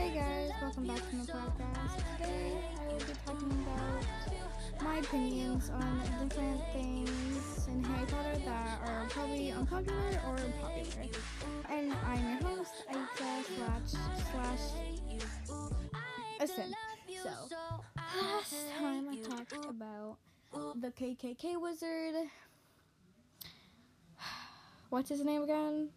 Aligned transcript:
Hey 0.00 0.14
guys, 0.14 0.50
welcome 0.62 0.86
back 0.86 1.10
to 1.10 1.16
my 1.16 1.24
podcast. 1.24 2.16
Today 2.16 2.56
I 2.80 2.90
will 2.90 2.98
be 3.00 3.12
talking 3.26 3.66
about 3.66 4.82
my 4.82 4.96
opinions 4.96 5.68
on 5.68 6.00
different 6.26 6.62
things 6.72 7.68
in 7.68 7.84
Harry 7.84 8.06
Potter 8.06 8.38
that 8.46 8.80
are 8.86 9.06
probably 9.10 9.52
unpopular 9.52 10.22
or 10.26 10.38
popular. 10.62 11.06
And 11.68 11.92
I'm 12.06 12.30
your 12.30 12.48
host, 12.48 12.72
Aika 12.90 13.44
slash 13.44 13.90
slash 14.32 14.60
a 16.40 16.46
simp. 16.46 16.74
So 17.22 17.30
last 18.22 18.54
time 18.78 19.06
I 19.10 19.16
talked 19.16 19.66
about 19.68 20.16
the 20.76 20.92
KKK 20.92 21.60
wizard. 21.60 22.14
What's 24.88 25.10
his 25.10 25.22
name 25.22 25.42
again? 25.42 25.90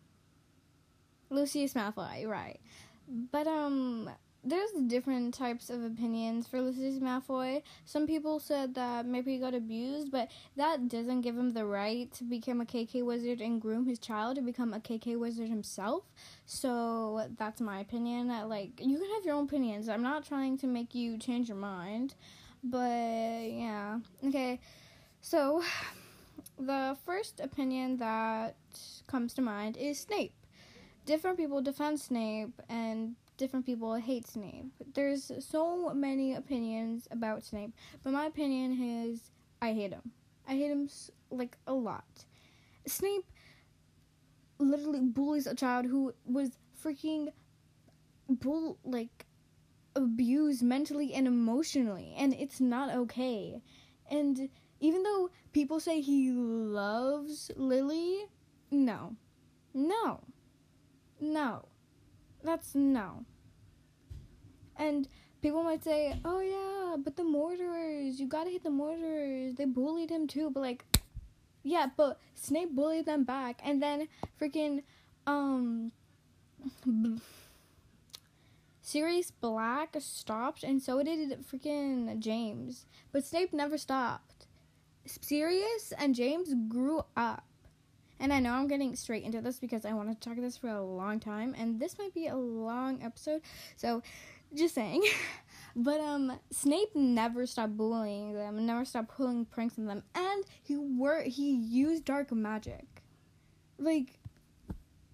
Lucius 1.30 1.74
Malfoy, 1.74 2.28
right. 2.28 2.60
But 3.08 3.48
um 3.48 4.10
there's 4.46 4.72
different 4.88 5.34
types 5.34 5.70
of 5.70 5.84
opinions 5.84 6.48
for 6.48 6.62
Lucius 6.62 7.00
Malfoy. 7.00 7.62
Some 7.86 8.06
people 8.06 8.40
said 8.40 8.76
that 8.76 9.06
maybe 9.06 9.34
he 9.34 9.38
got 9.40 9.54
abused, 9.54 10.12
but 10.12 10.30
that 10.58 10.90
doesn't 10.90 11.22
give 11.22 11.38
him 11.38 11.54
the 11.54 11.66
right 11.66 12.12
to 12.14 12.26
become 12.26 12.60
a 12.60 12.66
KK 12.66 13.06
wizard 13.06 13.40
and 13.40 13.62
groom 13.62 13.86
his 13.86 14.00
child 14.00 14.36
to 14.36 14.42
become 14.42 14.74
a 14.74 14.80
KK 14.80 15.18
wizard 15.18 15.48
himself. 15.48 16.04
So 16.46 17.30
that's 17.38 17.62
my 17.62 17.80
opinion. 17.80 18.28
Like 18.50 18.82
you 18.82 18.98
can 18.98 19.10
have 19.16 19.26
your 19.26 19.36
own 19.36 19.46
opinions. 19.46 19.88
I'm 19.88 20.04
not 20.04 20.26
trying 20.26 20.58
to 20.60 20.68
make 20.68 20.94
you 20.94 21.18
change 21.18 21.48
your 21.48 21.58
mind, 21.58 22.16
but 22.64 23.50
yeah. 23.50 24.00
Okay. 24.26 24.60
So 25.22 25.64
the 26.60 26.98
first 27.06 27.40
opinion 27.40 27.98
that 27.98 28.56
comes 29.08 29.34
to 29.36 29.42
mind 29.42 29.78
is 29.78 30.02
Snape 30.02 30.34
different 31.06 31.38
people 31.38 31.62
defend 31.62 32.00
Snape 32.00 32.62
and 32.70 33.16
different 33.38 33.66
people 33.66 33.96
hate 33.96 34.28
Snape. 34.28 34.72
There's 34.94 35.32
so 35.40 35.94
many 35.94 36.36
opinions 36.36 37.08
about 37.12 37.44
Snape, 37.44 37.74
but 38.04 38.14
my 38.14 38.26
opinion 38.26 38.82
is 38.82 39.32
I 39.62 39.74
hate 39.74 39.92
him. 39.92 40.12
I 40.48 40.54
hate 40.54 40.72
him 40.72 40.90
like 41.30 41.58
a 41.68 41.74
lot. 41.74 42.26
Snape 42.86 43.26
literally 44.60 45.02
bullies 45.02 45.48
a 45.48 45.56
child 45.56 45.86
who 45.86 46.14
was 46.26 46.52
freaking 46.84 47.30
bull 48.30 48.78
like 48.84 49.26
abused 49.96 50.64
mentally 50.64 51.14
and 51.14 51.28
emotionally 51.28 52.14
and 52.18 52.34
it's 52.34 52.62
not 52.62 52.94
okay. 52.96 53.62
And 54.10 54.50
even 54.80 55.04
though 55.04 55.30
people 55.54 55.80
say 55.80 56.02
he 56.02 56.32
loves 56.32 57.52
Lily, 57.56 58.26
no. 58.70 59.16
No 59.74 60.22
no. 61.24 61.66
That's 62.44 62.76
no. 62.76 63.26
And 64.76 65.08
people 65.42 65.64
might 65.64 65.84
say, 65.84 66.20
oh 66.26 66.42
yeah, 66.42 66.98
but 66.98 67.16
the 67.16 67.24
Marauders, 67.24 68.20
you 68.20 68.28
gotta 68.28 68.50
hit 68.50 68.64
the 68.64 68.70
Marauders. 68.70 69.56
They 69.56 69.66
bullied 69.66 70.10
him 70.10 70.28
too, 70.28 70.50
but 70.50 70.62
like, 70.62 70.86
yeah, 71.64 71.88
but 71.96 72.20
Snape 72.36 72.76
bullied 72.76 73.06
them 73.06 73.24
back, 73.24 73.62
and 73.64 73.82
then 73.82 74.08
freaking, 74.40 74.84
um, 75.26 75.92
Sirius 78.82 79.32
Black 79.32 79.96
stopped, 80.00 80.64
and 80.64 80.82
so 80.82 81.02
did 81.04 81.46
freaking 81.46 82.20
James. 82.20 82.86
But 83.12 83.26
Snape 83.26 83.54
never 83.54 83.78
stopped. 83.78 84.48
Sirius 85.06 85.94
and 85.98 86.14
James 86.16 86.54
grew 86.68 87.04
up. 87.16 87.46
And 88.20 88.32
I 88.32 88.40
know 88.40 88.54
I'm 88.54 88.68
getting 88.68 88.96
straight 88.96 89.24
into 89.24 89.42
this 89.42 89.60
because 89.60 89.86
I 89.86 89.94
want 89.94 90.10
to 90.10 90.30
talk 90.30 90.38
this 90.38 90.58
for 90.58 90.70
a 90.70 90.82
long 90.82 91.20
time, 91.20 91.56
and 91.58 91.80
this 91.80 91.98
might 91.98 92.14
be 92.14 92.28
a 92.28 92.36
long 92.36 93.02
episode. 93.04 93.42
So, 93.76 94.02
just 94.54 94.76
saying. 94.76 95.04
but 95.76 96.00
um, 96.00 96.40
Snape 96.52 96.96
never 96.96 97.46
stopped 97.46 97.76
bullying 97.76 98.34
them, 98.34 98.66
never 98.66 98.86
stopped 98.86 99.10
pulling 99.10 99.46
pranks 99.46 99.78
on 99.78 99.86
them, 99.86 100.04
and 100.16 100.44
he 100.62 100.78
were 100.78 101.22
he 101.24 101.54
used 101.54 102.06
dark 102.06 102.32
magic. 102.32 102.86
Like 103.78 104.20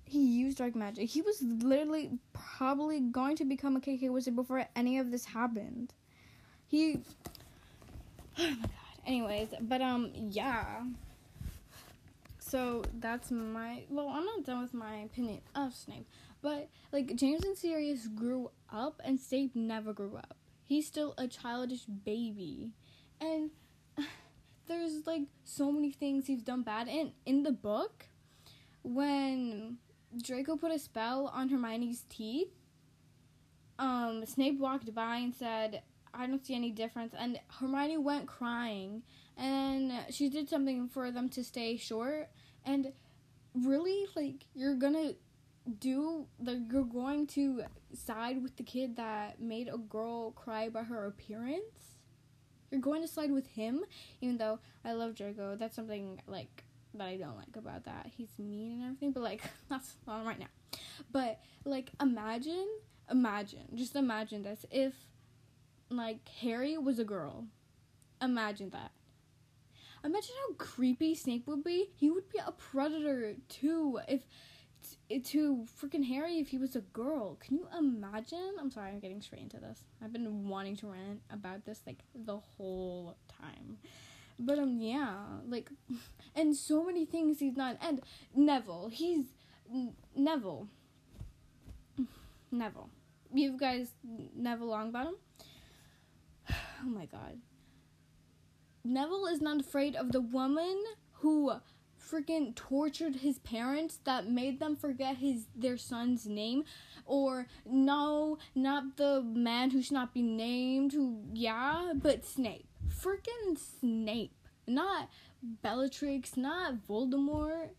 he 0.10 0.26
used 0.26 0.58
dark 0.58 0.76
magic. 0.76 1.08
He 1.10 1.22
was 1.22 1.42
literally 1.42 2.12
probably 2.34 3.00
going 3.00 3.36
to 3.38 3.46
become 3.46 3.76
a 3.76 3.80
KK 3.80 4.10
wizard 4.12 4.36
before 4.36 4.66
any 4.76 4.98
of 4.98 5.12
this 5.12 5.26
happened. 5.26 5.94
He 6.68 7.00
Oh 8.40 8.50
my 8.50 8.56
god. 8.56 8.70
Anyways, 9.06 9.50
but 9.62 9.82
um 9.82 10.12
yeah 10.14 10.84
so 12.50 12.84
that's 13.00 13.32
my 13.32 13.84
well 13.90 14.10
i'm 14.10 14.26
not 14.26 14.44
done 14.44 14.62
with 14.62 14.74
my 14.74 14.98
opinion 14.98 15.40
of 15.56 15.74
snape 15.74 16.08
but 16.42 16.70
like 16.92 17.16
james 17.16 17.44
and 17.44 17.58
sirius 17.58 18.08
grew 18.08 18.50
up 18.72 19.02
and 19.04 19.20
snape 19.20 19.56
never 19.56 19.94
grew 19.94 20.16
up. 20.16 20.38
He's 20.64 20.88
still 20.88 21.14
a 21.18 21.28
childish 21.28 21.86
baby. 21.86 22.72
And 23.20 23.52
there's 24.68 25.08
like 25.08 25.24
so 25.44 25.72
many 25.72 25.92
things 25.92 26.28
he's 26.28 26.44
done 26.44 26.64
bad 26.64 26.88
and 26.88 27.12
in 27.26 27.44
the 27.44 27.52
book. 27.52 28.06
When 28.84 29.78
draco 30.24 30.56
put 30.56 30.72
a 30.72 30.80
spell 30.80 31.28
on 31.28 31.50
hermione's 31.50 32.04
teeth 32.10 32.50
um 33.78 34.26
snape 34.26 34.58
walked 34.58 34.92
by 34.96 35.18
and 35.18 35.36
said 35.36 35.84
i 36.14 36.28
don't 36.28 36.46
see 36.46 36.56
any 36.56 36.72
difference. 36.72 37.14
And 37.18 37.40
hermione 37.60 37.98
went 37.98 38.28
crying 38.28 39.04
and 39.38 39.94
she 40.10 40.30
did 40.30 40.50
something 40.50 40.88
for 40.90 41.12
them 41.12 41.30
to 41.30 41.44
stay 41.44 41.78
short. 41.78 42.30
And 42.66 42.92
really 43.56 44.06
like 44.16 44.46
you're 44.54 44.76
gonna 44.76 45.14
do 45.80 46.26
like 46.40 46.58
you're 46.72 46.84
going 46.84 47.28
to 47.28 47.64
side 47.94 48.42
with 48.42 48.56
the 48.58 48.64
kid 48.64 48.96
that 48.98 49.42
made 49.42 49.68
a 49.68 49.78
girl 49.78 50.32
cry 50.32 50.70
by 50.70 50.84
her 50.84 51.06
appearance? 51.06 51.96
You're 52.72 52.82
going 52.82 53.02
to 53.02 53.08
side 53.08 53.32
with 53.32 53.48
him? 53.48 53.84
Even 54.22 54.38
though 54.38 54.60
i 54.84 54.94
love 54.94 55.16
draco 55.16 55.56
that's 55.56 55.76
something 55.76 56.22
like 56.28 56.64
that 56.94 57.08
i 57.08 57.18
don't 57.18 57.38
like 57.38 57.56
about 57.56 57.86
that. 57.86 58.10
He's 58.16 58.38
mean 58.38 58.74
and 58.74 58.84
everything 58.84 59.12
but 59.12 59.24
like 59.24 59.44
that's 59.70 59.96
not 60.06 60.26
right 60.26 60.40
now. 60.40 60.80
But 61.12 61.40
like 61.64 61.92
imagine 62.02 62.68
imagine 63.10 63.68
just 63.76 63.96
imagine 63.96 64.44
this. 64.44 64.66
If 64.72 64.94
like 65.90 66.28
harry 66.42 66.78
was 66.78 67.00
a 67.00 67.04
girl 67.04 67.46
imagine 68.22 68.70
that 68.70 68.92
Imagine 70.04 70.36
how 70.48 70.54
creepy 70.56 71.14
Snape 71.14 71.46
would 71.48 71.64
be. 71.64 71.90
He 71.96 72.10
would 72.10 72.30
be 72.30 72.40
a 72.46 72.52
predator 72.52 73.36
too 73.50 74.00
if 74.08 74.22
to 75.26 75.66
freaking 75.82 76.06
Harry 76.06 76.40
if 76.40 76.48
he 76.48 76.58
was 76.58 76.76
a 76.76 76.82
girl. 76.82 77.36
Can 77.36 77.58
you 77.58 77.68
imagine? 77.78 78.56
I'm 78.60 78.72
sorry, 78.72 78.92
I'm 78.92 79.00
getting 79.00 79.22
straight 79.22 79.42
into 79.42 79.58
this. 79.58 79.84
I've 80.02 80.14
been 80.14 80.48
wanting 80.48 80.78
to 80.78 80.88
rant 80.88 81.22
about 81.32 81.66
this 81.66 81.82
like 81.86 82.00
the 82.16 82.38
whole 82.38 83.18
time. 83.42 83.78
But 84.40 84.58
um 84.58 84.80
yeah, 84.80 85.18
like 85.48 85.70
and 86.36 86.56
so 86.56 86.86
many 86.86 87.06
things 87.06 87.40
he's 87.40 87.58
not 87.58 87.78
And 87.82 88.02
Neville, 88.34 88.90
he's 88.90 89.26
Neville. 90.16 90.68
Neville. 92.52 92.90
You 93.34 93.58
guys 93.58 93.92
Neville 94.34 94.70
Longbottom? 94.70 95.16
Oh 96.86 96.90
my 96.90 97.06
god. 97.06 97.40
Neville 98.84 99.28
is 99.28 99.42
not 99.42 99.60
afraid 99.60 99.96
of 99.96 100.12
the 100.12 100.22
woman 100.22 100.84
who 101.14 101.52
freaking 102.00 102.56
tortured 102.56 103.18
his 103.18 103.40
parents 103.40 104.00
that 104.06 104.30
made 104.30 104.60
them 104.60 104.76
forget 104.76 105.18
his 105.18 105.48
their 105.56 105.78
son's 105.78 106.26
name 106.26 106.64
or 107.06 107.46
no 107.66 108.38
not 108.56 108.96
the 108.98 109.22
man 109.22 109.70
who 109.70 109.82
should 109.82 109.94
not 109.94 110.14
be 110.14 110.22
named 110.22 110.94
who 110.94 111.22
yeah 111.34 111.92
but 111.94 112.26
snape. 112.26 112.68
Freaking 112.88 113.58
snape. 113.58 114.36
Not 114.66 115.10
bellatrix 115.42 116.38
not 116.38 116.76
voldemort. 116.88 117.72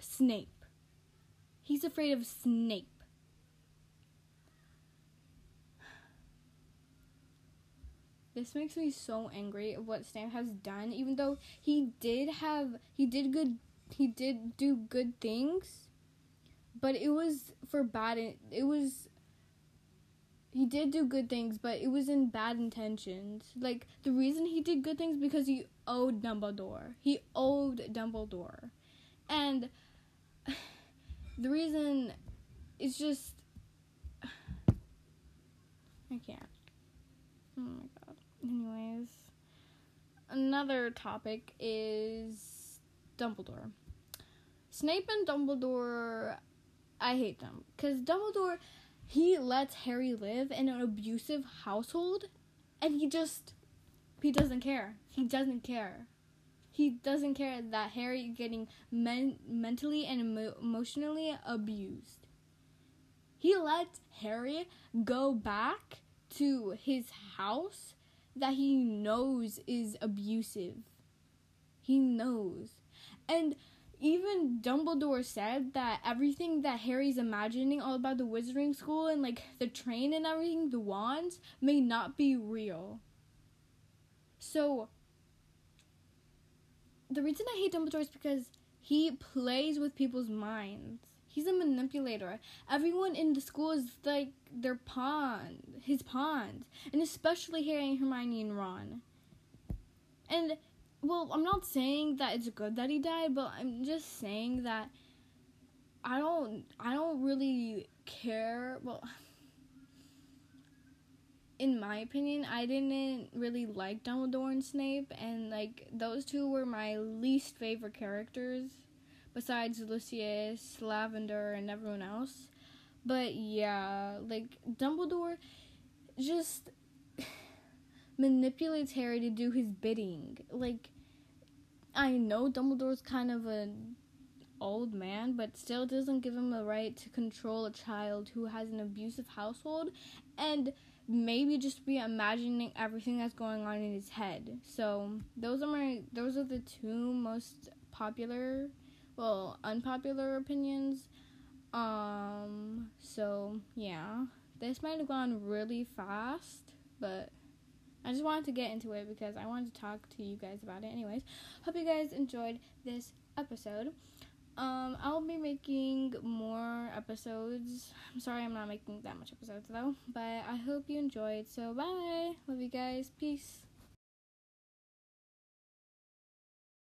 Snape. 0.00 0.64
He's 1.62 1.84
afraid 1.84 2.12
of 2.12 2.24
snape 2.24 2.97
This 8.38 8.54
makes 8.54 8.76
me 8.76 8.92
so 8.92 9.28
angry 9.34 9.72
of 9.74 9.88
what 9.88 10.06
Snape 10.06 10.30
has 10.30 10.46
done, 10.46 10.92
even 10.92 11.16
though 11.16 11.38
he 11.60 11.90
did 11.98 12.28
have 12.34 12.76
he 12.96 13.04
did 13.04 13.32
good 13.32 13.58
he 13.90 14.06
did 14.06 14.56
do 14.56 14.76
good 14.76 15.18
things, 15.20 15.88
but 16.80 16.94
it 16.94 17.08
was 17.08 17.52
for 17.68 17.82
bad 17.82 18.16
it 18.16 18.62
was 18.62 19.08
he 20.52 20.66
did 20.66 20.92
do 20.92 21.04
good 21.04 21.28
things, 21.28 21.58
but 21.58 21.80
it 21.80 21.88
was 21.88 22.08
in 22.08 22.28
bad 22.28 22.58
intentions. 22.58 23.42
Like 23.58 23.88
the 24.04 24.12
reason 24.12 24.46
he 24.46 24.60
did 24.60 24.82
good 24.82 24.98
things 24.98 25.18
because 25.18 25.48
he 25.48 25.66
owed 25.88 26.22
Dumbledore. 26.22 26.94
He 27.00 27.18
owed 27.34 27.92
Dumbledore. 27.92 28.70
And 29.28 29.68
the 31.38 31.50
reason 31.50 32.12
is 32.78 32.96
just 32.96 33.32
I 34.22 36.20
can't. 36.24 36.46
Oh 37.58 37.62
my 37.62 37.82
god. 37.94 37.97
Anyways, 38.42 39.08
another 40.30 40.90
topic 40.90 41.52
is 41.58 42.80
Dumbledore. 43.16 43.70
Snape 44.70 45.08
and 45.10 45.26
Dumbledore, 45.26 46.36
I 47.00 47.16
hate 47.16 47.40
them 47.40 47.64
because 47.76 48.00
Dumbledore 48.00 48.58
he 49.06 49.38
lets 49.38 49.74
Harry 49.74 50.14
live 50.14 50.50
in 50.52 50.68
an 50.68 50.80
abusive 50.80 51.44
household 51.64 52.26
and 52.80 52.94
he 52.94 53.08
just 53.08 53.54
he 54.22 54.30
doesn't 54.30 54.60
care. 54.60 54.96
He 55.08 55.24
doesn't 55.24 55.64
care. 55.64 56.06
He 56.70 56.90
doesn't 56.90 57.34
care 57.34 57.60
that 57.60 57.90
Harry 57.92 58.28
getting 58.28 58.68
men- 58.90 59.38
mentally 59.48 60.06
and 60.06 60.20
emo- 60.20 60.54
emotionally 60.60 61.36
abused. 61.44 62.26
He 63.36 63.56
lets 63.56 64.00
Harry 64.20 64.68
go 65.04 65.32
back 65.32 66.02
to 66.36 66.76
his 66.78 67.06
house 67.36 67.94
that 68.38 68.54
he 68.54 68.76
knows 68.76 69.60
is 69.66 69.96
abusive. 70.00 70.76
He 71.80 71.98
knows. 71.98 72.76
And 73.28 73.56
even 74.00 74.60
Dumbledore 74.60 75.24
said 75.24 75.74
that 75.74 76.00
everything 76.04 76.62
that 76.62 76.80
Harry's 76.80 77.18
imagining 77.18 77.80
all 77.80 77.94
about 77.94 78.18
the 78.18 78.26
wizarding 78.26 78.74
school 78.74 79.08
and 79.08 79.22
like 79.22 79.42
the 79.58 79.66
train 79.66 80.12
and 80.12 80.26
everything, 80.26 80.70
the 80.70 80.80
wands, 80.80 81.40
may 81.60 81.80
not 81.80 82.16
be 82.16 82.36
real. 82.36 83.00
So 84.38 84.88
the 87.10 87.22
reason 87.22 87.46
I 87.52 87.56
hate 87.56 87.72
Dumbledore 87.72 88.00
is 88.00 88.08
because 88.08 88.44
he 88.80 89.10
plays 89.10 89.78
with 89.78 89.96
people's 89.96 90.28
minds. 90.30 91.02
He's 91.38 91.46
a 91.46 91.52
manipulator. 91.52 92.40
Everyone 92.68 93.14
in 93.14 93.32
the 93.32 93.40
school 93.40 93.70
is 93.70 93.84
like 94.04 94.30
their 94.52 94.74
pawn, 94.74 95.58
his 95.80 96.02
pawns, 96.02 96.64
and 96.92 97.00
especially 97.00 97.62
Harry 97.62 97.90
and 97.90 98.00
Hermione 98.00 98.40
and 98.40 98.58
Ron. 98.58 99.02
And 100.28 100.56
well, 101.00 101.30
I'm 101.32 101.44
not 101.44 101.64
saying 101.64 102.16
that 102.16 102.34
it's 102.34 102.48
good 102.48 102.74
that 102.74 102.90
he 102.90 102.98
died, 102.98 103.36
but 103.36 103.52
I'm 103.56 103.84
just 103.84 104.18
saying 104.18 104.64
that 104.64 104.90
I 106.02 106.18
don't 106.18 106.64
I 106.80 106.94
don't 106.94 107.22
really 107.22 107.86
care. 108.04 108.78
Well, 108.82 109.04
in 111.60 111.78
my 111.78 111.98
opinion, 111.98 112.48
I 112.50 112.66
didn't 112.66 113.28
really 113.32 113.66
like 113.66 114.02
Dumbledore 114.02 114.50
and 114.50 114.64
Snape, 114.64 115.14
and 115.16 115.50
like 115.50 115.86
those 115.92 116.24
two 116.24 116.50
were 116.50 116.66
my 116.66 116.96
least 116.96 117.56
favorite 117.58 117.94
characters, 117.94 118.72
besides 119.38 119.78
Lucius, 119.78 120.78
Lavender, 120.80 121.52
and 121.52 121.70
everyone 121.70 122.02
else. 122.02 122.48
But 123.06 123.36
yeah, 123.36 124.14
like 124.28 124.56
Dumbledore 124.68 125.36
just 126.18 126.70
manipulates 128.18 128.90
Harry 128.90 129.20
to 129.20 129.30
do 129.30 129.52
his 129.52 129.68
bidding. 129.68 130.38
Like 130.50 130.88
I 131.94 132.10
know 132.10 132.50
Dumbledore's 132.50 133.00
kind 133.00 133.30
of 133.30 133.46
an 133.46 133.94
old 134.60 134.92
man, 134.92 135.34
but 135.34 135.56
still 135.56 135.86
doesn't 135.86 136.18
give 136.18 136.34
him 136.34 136.50
the 136.50 136.64
right 136.64 136.96
to 136.96 137.08
control 137.10 137.66
a 137.66 137.70
child 137.70 138.32
who 138.34 138.46
has 138.46 138.70
an 138.70 138.80
abusive 138.80 139.28
household 139.28 139.90
and 140.36 140.72
maybe 141.06 141.58
just 141.58 141.86
be 141.86 141.98
imagining 141.98 142.72
everything 142.74 143.18
that's 143.18 143.34
going 143.34 143.64
on 143.64 143.76
in 143.76 143.94
his 143.94 144.08
head. 144.08 144.58
So 144.64 145.12
those 145.36 145.62
are 145.62 145.68
my 145.68 146.00
those 146.12 146.36
are 146.36 146.42
the 146.42 146.58
two 146.58 147.12
most 147.14 147.68
popular, 147.92 148.68
well, 149.18 149.58
unpopular 149.62 150.36
opinions. 150.36 151.08
Um 151.74 152.90
so 152.98 153.60
yeah. 153.76 154.24
This 154.60 154.82
might 154.82 154.98
have 154.98 155.08
gone 155.08 155.44
really 155.44 155.86
fast, 155.96 156.72
but 156.98 157.28
I 158.04 158.12
just 158.12 158.24
wanted 158.24 158.46
to 158.46 158.52
get 158.52 158.70
into 158.70 158.92
it 158.92 159.06
because 159.08 159.36
I 159.36 159.44
wanted 159.46 159.74
to 159.74 159.80
talk 159.80 160.08
to 160.16 160.22
you 160.22 160.36
guys 160.36 160.62
about 160.62 160.82
it 160.82 160.86
anyways. 160.86 161.22
Hope 161.64 161.76
you 161.76 161.84
guys 161.84 162.12
enjoyed 162.12 162.58
this 162.84 163.12
episode. 163.36 163.92
Um, 164.56 164.96
I'll 165.02 165.20
be 165.20 165.36
making 165.36 166.14
more 166.22 166.90
episodes. 166.96 167.92
I'm 168.12 168.20
sorry 168.20 168.42
I'm 168.42 168.54
not 168.54 168.66
making 168.66 169.02
that 169.02 169.16
much 169.16 169.30
episodes 169.30 169.66
though, 169.68 169.94
but 170.12 170.20
I 170.20 170.56
hope 170.66 170.84
you 170.88 170.98
enjoyed. 170.98 171.46
So 171.46 171.74
bye. 171.74 172.32
Love 172.48 172.58
you 172.58 172.68
guys. 172.68 173.12
Peace. 173.20 173.62